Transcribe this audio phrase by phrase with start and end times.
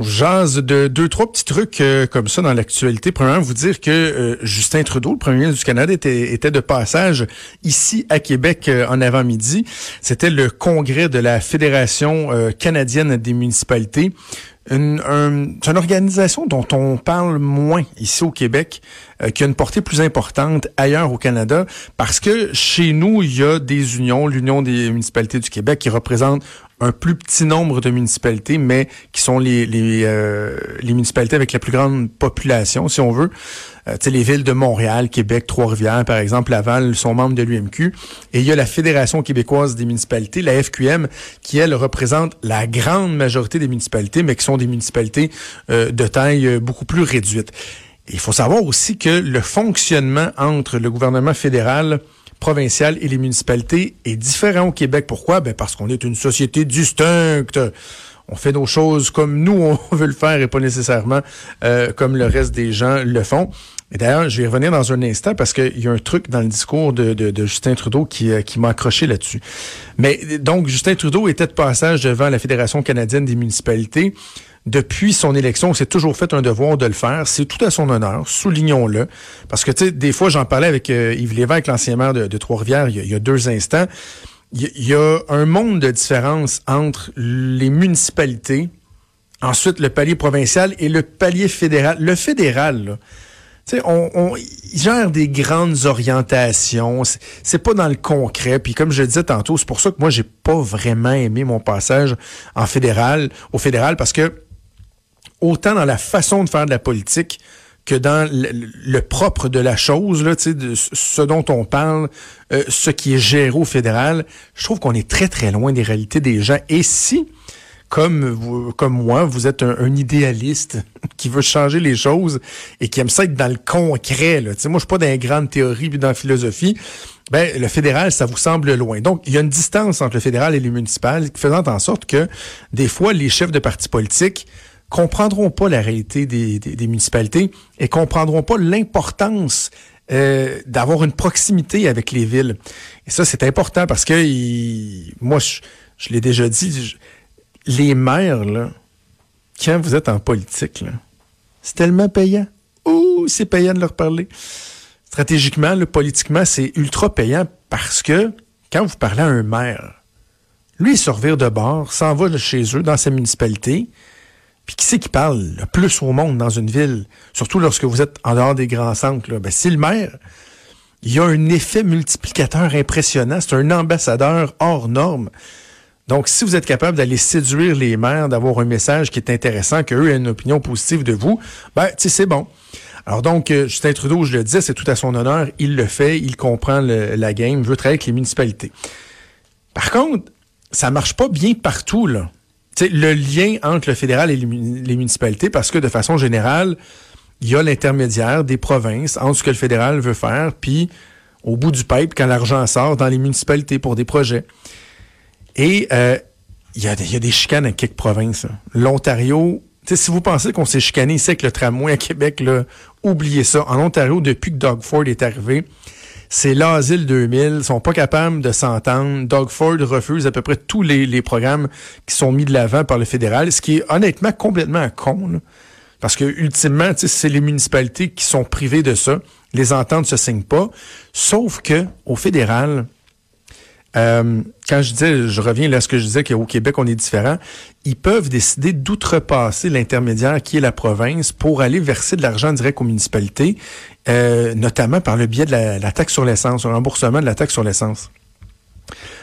[0.00, 3.12] Jase de deux, trois petits trucs euh, comme ça dans l'actualité.
[3.12, 6.60] Premièrement, vous dire que euh, Justin Trudeau, le premier ministre du Canada, était, était de
[6.60, 7.26] passage
[7.62, 9.64] ici à Québec euh, en avant-midi.
[10.02, 12.28] C'était le congrès de la Fédération
[12.58, 14.12] canadienne des municipalités.
[14.68, 18.82] C'est une organisation dont on parle moins ici au Québec,
[19.32, 21.66] qui a une portée plus importante ailleurs au Canada,
[21.96, 25.88] parce que chez nous, il y a des unions, l'Union des municipalités du Québec, qui
[25.88, 26.42] représente
[26.80, 31.58] un plus petit nombre de municipalités, mais qui sont les, les, euh, municipalités avec la
[31.58, 33.30] plus grande population, si on veut.
[33.88, 37.94] Euh, les villes de Montréal, Québec, Trois-Rivières, par exemple, Laval, sont membres de l'UMQ.
[38.32, 41.08] Et il y a la Fédération québécoise des municipalités, la FQM,
[41.40, 45.30] qui, elle, représente la grande majorité des municipalités, mais qui sont des municipalités
[45.70, 47.52] euh, de taille euh, beaucoup plus réduite.
[48.08, 52.00] il faut savoir aussi que le fonctionnement entre le gouvernement fédéral
[52.40, 55.06] provinciales et les municipalités est différent au Québec.
[55.06, 55.40] Pourquoi?
[55.40, 57.58] Ben parce qu'on est une société distincte.
[58.28, 61.20] On fait nos choses comme nous, on veut le faire et pas nécessairement
[61.64, 63.50] euh, comme le reste des gens le font.
[63.92, 66.40] Et d'ailleurs, je vais revenir dans un instant parce qu'il y a un truc dans
[66.40, 69.40] le discours de Justin Trudeau qui, euh, qui m'a accroché là-dessus.
[69.96, 74.12] Mais donc, Justin Trudeau était de passage devant la Fédération canadienne des municipalités
[74.66, 77.26] depuis son élection, s'est toujours fait un devoir de le faire.
[77.26, 79.06] C'est tout à son honneur, soulignons-le.
[79.48, 82.36] Parce que, tu sais, des fois, j'en parlais avec euh, Yves Lévesque, l'ancien maire de,
[82.36, 83.86] Trois-Rivières, il, y a deux instants.
[84.52, 88.68] Il y, a un monde de différence entre les municipalités,
[89.42, 91.96] ensuite le palier provincial et le palier fédéral.
[92.00, 92.98] Le fédéral, là,
[93.66, 94.34] sais, on, on
[94.74, 97.02] gère des grandes orientations.
[97.42, 98.58] C'est pas dans le concret.
[98.58, 101.44] Puis comme je le disais tantôt, c'est pour ça que moi j'ai pas vraiment aimé
[101.44, 102.14] mon passage
[102.54, 104.45] en fédéral, au fédéral, parce que
[105.50, 107.40] autant dans la façon de faire de la politique
[107.86, 112.08] que dans le, propre de la chose, là, ce dont on parle,
[112.52, 115.84] euh, ce qui est géré au fédéral, je trouve qu'on est très, très loin des
[115.84, 116.58] réalités des gens.
[116.68, 117.28] Et si,
[117.88, 120.78] comme, vous, comme moi, vous êtes un, idéaliste
[121.16, 122.40] qui veut changer les choses
[122.80, 125.48] et qui aime ça être dans le concret, moi, je suis pas dans les grandes
[125.48, 126.76] théories puis dans la philosophie,
[127.30, 129.00] ben, le fédéral, ça vous semble loin.
[129.00, 132.04] Donc, il y a une distance entre le fédéral et les municipales faisant en sorte
[132.04, 132.28] que,
[132.72, 134.46] des fois, les chefs de partis politiques
[134.88, 139.70] comprendront pas la réalité des, municipalités et comprendront pas l'importance
[140.12, 142.56] euh, d'avoir une proximité avec les villes.
[143.06, 144.14] Et ça, c'est important parce que
[145.20, 146.96] moi, je, l'ai déjà dit,
[147.66, 148.70] les maires, là,
[149.62, 150.84] quand vous êtes en politique,
[151.62, 152.46] c'est tellement payant.
[152.84, 154.28] Ouh, c'est payant de leur parler.
[155.06, 158.32] Stratégiquement, politiquement, c'est ultra payant parce que
[158.70, 160.02] quand vous parlez à un maire,
[160.78, 163.88] lui, il se de bord, s'en va chez eux, dans sa municipalité,
[164.66, 168.02] puis qui c'est qui parle le plus au monde dans une ville, surtout lorsque vous
[168.02, 169.38] êtes en dehors des grands centres?
[169.38, 170.18] Ben, c'est le maire.
[171.02, 173.40] Il y a un effet multiplicateur impressionnant.
[173.40, 175.30] C'est un ambassadeur hors norme.
[176.08, 179.84] Donc, si vous êtes capable d'aller séduire les maires, d'avoir un message qui est intéressant,
[179.84, 181.40] qu'eux aient une opinion positive de vous,
[181.76, 182.48] ben, tu c'est bon.
[183.06, 185.46] Alors donc, euh, Justin Trudeau, je le disais, c'est tout à son honneur.
[185.60, 188.72] Il le fait, il comprend la game, veut travailler avec les municipalités.
[189.74, 190.32] Par contre,
[190.72, 192.30] ça marche pas bien partout, là
[192.80, 196.76] le lien entre le fédéral et les, municipalités, parce que de façon générale,
[197.40, 200.88] il y a l'intermédiaire des provinces entre ce que le fédéral veut faire, puis
[201.42, 204.44] au bout du pipe, quand l'argent sort dans les municipalités pour des projets.
[205.54, 206.18] Et euh,
[206.74, 208.46] il y, a, des chicanes à quelques provinces.
[208.74, 212.64] L'Ontario, si vous pensez qu'on s'est chicané ici avec le tramway à Québec, là,
[213.02, 213.64] oubliez ça.
[213.68, 215.64] En Ontario, depuis que Doug Ford est arrivé,
[216.28, 217.56] c'est l'Asile 2000.
[217.58, 219.26] Ils sont pas capables de s'entendre.
[219.26, 221.68] Doug Ford refuse à peu près tous les, programmes
[222.06, 225.40] qui sont mis de l'avant par le fédéral, ce qui est honnêtement complètement con.
[226.00, 229.20] Parce que ultimement, c'est les municipalités qui sont privées de ça.
[229.54, 230.68] Les ententes se signent pas.
[231.12, 232.86] Sauf que au fédéral,
[233.96, 236.86] euh, quand je disais, je reviens là à ce que je disais qu'au Québec, on
[236.86, 237.38] est différent,
[237.84, 242.80] ils peuvent décider d'outrepasser l'intermédiaire qui est la province pour aller verser de l'argent direct
[242.80, 243.56] aux municipalités,
[244.08, 247.54] euh, notamment par le biais de la, taxe sur l'essence, le remboursement de la taxe
[247.54, 248.10] sur l'essence.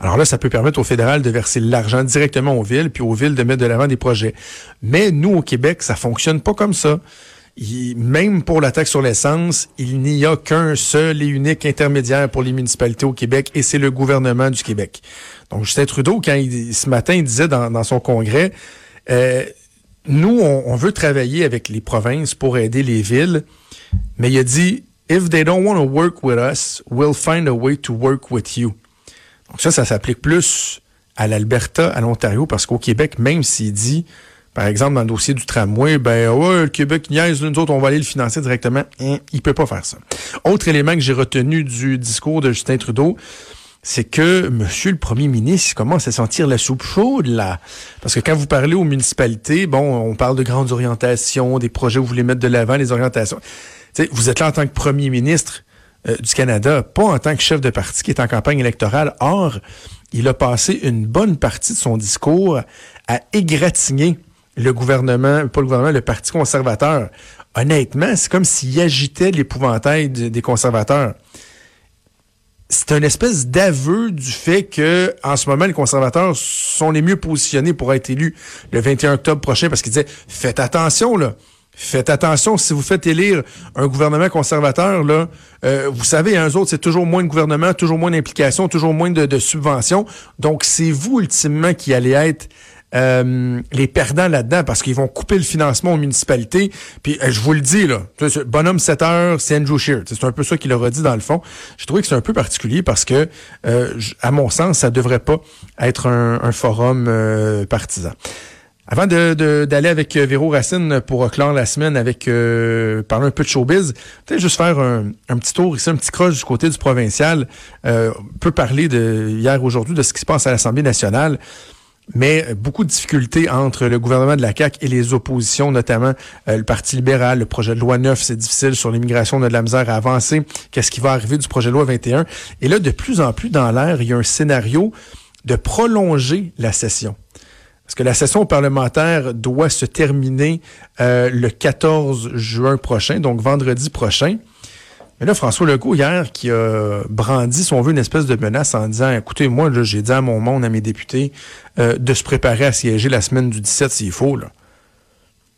[0.00, 3.14] Alors là, ça peut permettre au fédéral de verser l'argent directement aux villes, puis aux
[3.14, 4.34] villes de mettre de l'avant des projets.
[4.82, 6.98] Mais nous, au Québec, ça fonctionne pas comme ça
[7.56, 12.42] même pour la taxe sur l'essence, il n'y a qu'un seul et unique intermédiaire pour
[12.42, 15.02] les municipalités au Québec et c'est le gouvernement du Québec.
[15.50, 18.52] Donc Justin Trudeau, quand il, ce matin, il disait dans, son congrès,
[19.10, 19.44] euh,
[20.06, 23.44] nous, on, veut travailler avec les provinces pour aider les villes,
[24.18, 27.54] mais il a dit, if they don't want to work with us, we'll find a
[27.54, 28.74] way to work with you.
[29.48, 30.80] Donc ça, ça s'applique plus
[31.16, 34.04] à l'Alberta, à l'Ontario, parce qu'au Québec, même s'il dit,
[34.54, 37.80] par exemple, dans le dossier du tramway, ben ouais, le Québec niaise, nous autres, on
[37.80, 38.84] va aller le financer directement.
[39.00, 39.98] Hein, il peut pas faire ça.
[40.44, 43.16] Autre élément que j'ai retenu du discours de Justin Trudeau,
[43.82, 47.60] c'est que Monsieur le Premier ministre commence à sentir la soupe chaude là,
[48.00, 51.98] parce que quand vous parlez aux municipalités, bon, on parle de grandes orientations, des projets
[51.98, 53.40] où vous voulez mettre de l'avant, les orientations.
[54.12, 55.64] vous êtes là en tant que Premier ministre
[56.08, 59.16] euh, du Canada, pas en tant que chef de parti qui est en campagne électorale.
[59.20, 59.58] Or,
[60.12, 62.60] il a passé une bonne partie de son discours
[63.08, 64.18] à égratigner
[64.56, 67.10] le gouvernement, pas le gouvernement, le Parti conservateur.
[67.56, 71.14] Honnêtement, c'est comme s'il agitait l'épouvantail des conservateurs
[72.68, 77.16] c'est une espèce d'aveu du fait que en ce moment les conservateurs sont les mieux
[77.16, 78.34] positionnés pour être élus
[78.72, 81.34] le 21 octobre prochain parce qu'ils disaient faites attention là.
[81.76, 83.42] Faites attention, si vous faites élire
[83.74, 85.28] un gouvernement conservateur, là,
[85.64, 89.10] euh, vous savez, un autres, c'est toujours moins de gouvernement, toujours moins d'implications, toujours moins
[89.10, 90.06] de, de subventions.
[90.38, 92.48] Donc, c'est vous, ultimement, qui allez être
[92.94, 96.70] euh, les perdants là-dedans parce qu'ils vont couper le financement aux municipalités.
[97.02, 98.02] Puis euh, je vous le dis, là,
[98.46, 100.02] bonhomme 7 heures, c'est Andrew Shear.
[100.06, 101.40] C'est un peu ça qu'il a dit dans le fond.
[101.76, 103.28] J'ai trouvé que c'est un peu particulier parce que,
[103.66, 105.38] euh, à mon sens, ça devrait pas
[105.80, 107.10] être un, forum
[107.68, 108.12] partisan.
[108.86, 112.26] Avant d'aller avec Véro Racine pour clore la semaine avec
[113.08, 113.94] parler un peu de showbiz,
[114.24, 117.48] peut-être juste faire un, petit tour ici, un petit croche du côté du provincial.
[117.84, 121.38] on peut parler de hier aujourd'hui de ce qui se passe à l'Assemblée nationale
[122.14, 126.12] mais beaucoup de difficultés entre le gouvernement de la CAQ et les oppositions, notamment
[126.48, 129.48] euh, le Parti libéral, le projet de loi 9, c'est difficile sur l'immigration, on a
[129.48, 130.42] de la misère à avancer.
[130.70, 132.26] Qu'est-ce qui va arriver du projet de loi 21?
[132.60, 134.92] Et là, de plus en plus dans l'air, il y a un scénario
[135.44, 137.16] de prolonger la session.
[137.84, 140.62] Parce que la session parlementaire doit se terminer
[141.00, 144.38] euh, le 14 juin prochain, donc vendredi prochain.
[145.20, 148.74] Mais là, François Legault, hier, qui a brandi, si on veut, une espèce de menace
[148.74, 151.32] en disant, écoutez, moi, j'ai dit à mon monde, à mes députés,
[151.78, 154.36] euh, de se préparer à siéger la semaine du 17 s'il faut.
[154.36, 154.48] Là.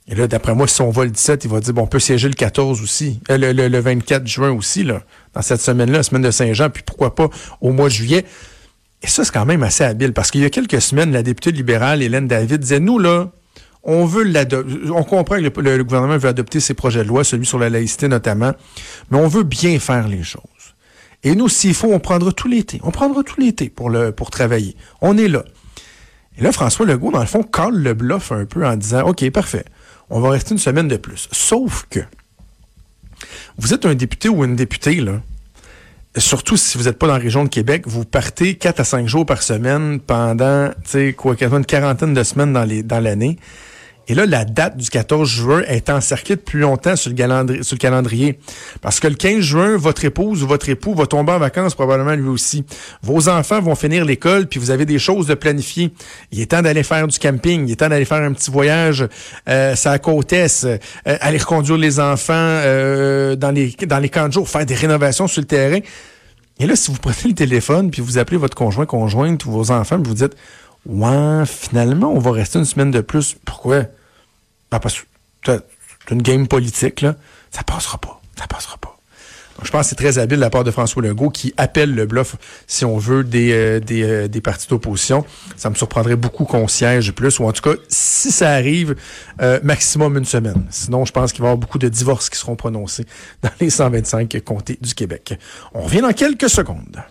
[0.09, 1.99] Et là, d'après moi, si on va le 17, il va dire, bon, on peut
[1.99, 5.03] siéger le 14 aussi, euh, le, le, 24 juin aussi, là,
[5.35, 7.29] dans cette semaine-là, la semaine de Saint-Jean, puis pourquoi pas
[7.61, 8.25] au mois de juillet.
[9.03, 11.51] Et ça, c'est quand même assez habile, parce qu'il y a quelques semaines, la députée
[11.51, 13.31] libérale, Hélène David, disait, nous, là,
[13.87, 14.31] on veut.
[14.91, 18.09] On comprend que le, gouvernement veut adopter ses projets de loi, celui sur la laïcité
[18.09, 18.53] notamment,
[19.11, 20.43] mais on veut bien faire les choses.
[21.23, 22.81] Et nous, s'il faut, on prendra tout l'été.
[22.83, 24.77] On prendra tout l'été pour le pour travailler.
[25.01, 25.45] On est là.
[26.39, 29.29] Et là, François Legault, dans le fond, colle le bluff un peu en disant OK,
[29.31, 29.65] parfait,
[30.11, 31.29] on va rester une semaine de plus.
[31.33, 32.01] Sauf que
[33.57, 35.03] vous êtes un député ou une députée.
[36.19, 39.07] Surtout si vous n'êtes pas dans la région de Québec, vous partez 4 à 5
[39.07, 43.39] jours par semaine pendant, tu sais, quoi, une quarantaine de semaines dans l'année.
[44.09, 48.39] Et là, la date du 14 juin est encerclée depuis longtemps sur le, calendrier.
[48.81, 52.15] Parce que le 15 juin, votre épouse ou votre époux va tomber en vacances probablement
[52.15, 52.65] lui aussi.
[53.03, 55.93] Vos enfants vont finir l'école, puis vous avez des choses de planifier.
[56.31, 59.07] Il est temps d'aller faire du camping, il est temps d'aller faire un petit voyage
[59.49, 64.09] euh, à la côte est, euh, aller reconduire les enfants euh, dans, les, dans les
[64.09, 65.81] camps de jour, faire des rénovations sur le terrain.
[66.59, 69.71] Et là, si vous prenez le téléphone, puis vous appelez votre conjoint, conjointe ou vos
[69.71, 70.37] enfants, puis vous dites
[70.87, 73.37] Ouais, finalement, on va rester une semaine de plus.
[73.45, 73.87] Pourquoi?
[74.71, 75.07] Ben parce que
[75.45, 77.17] c'est une game politique, là.
[77.51, 78.21] Ça passera pas.
[78.39, 78.97] Ça passera pas.
[79.57, 81.95] Donc, je pense que c'est très habile de la part de François Legault qui appelle
[81.95, 82.37] le bluff,
[82.67, 85.25] si on veut, des, euh, des, euh, des, partis d'opposition.
[85.57, 88.97] Ça me surprendrait beaucoup qu'on siège plus, ou en tout cas, si ça arrive,
[89.41, 90.67] euh, maximum une semaine.
[90.71, 93.07] Sinon, je pense qu'il va y avoir beaucoup de divorces qui seront prononcés
[93.43, 95.39] dans les 125 comtés du Québec.
[95.73, 97.03] On revient dans quelques secondes.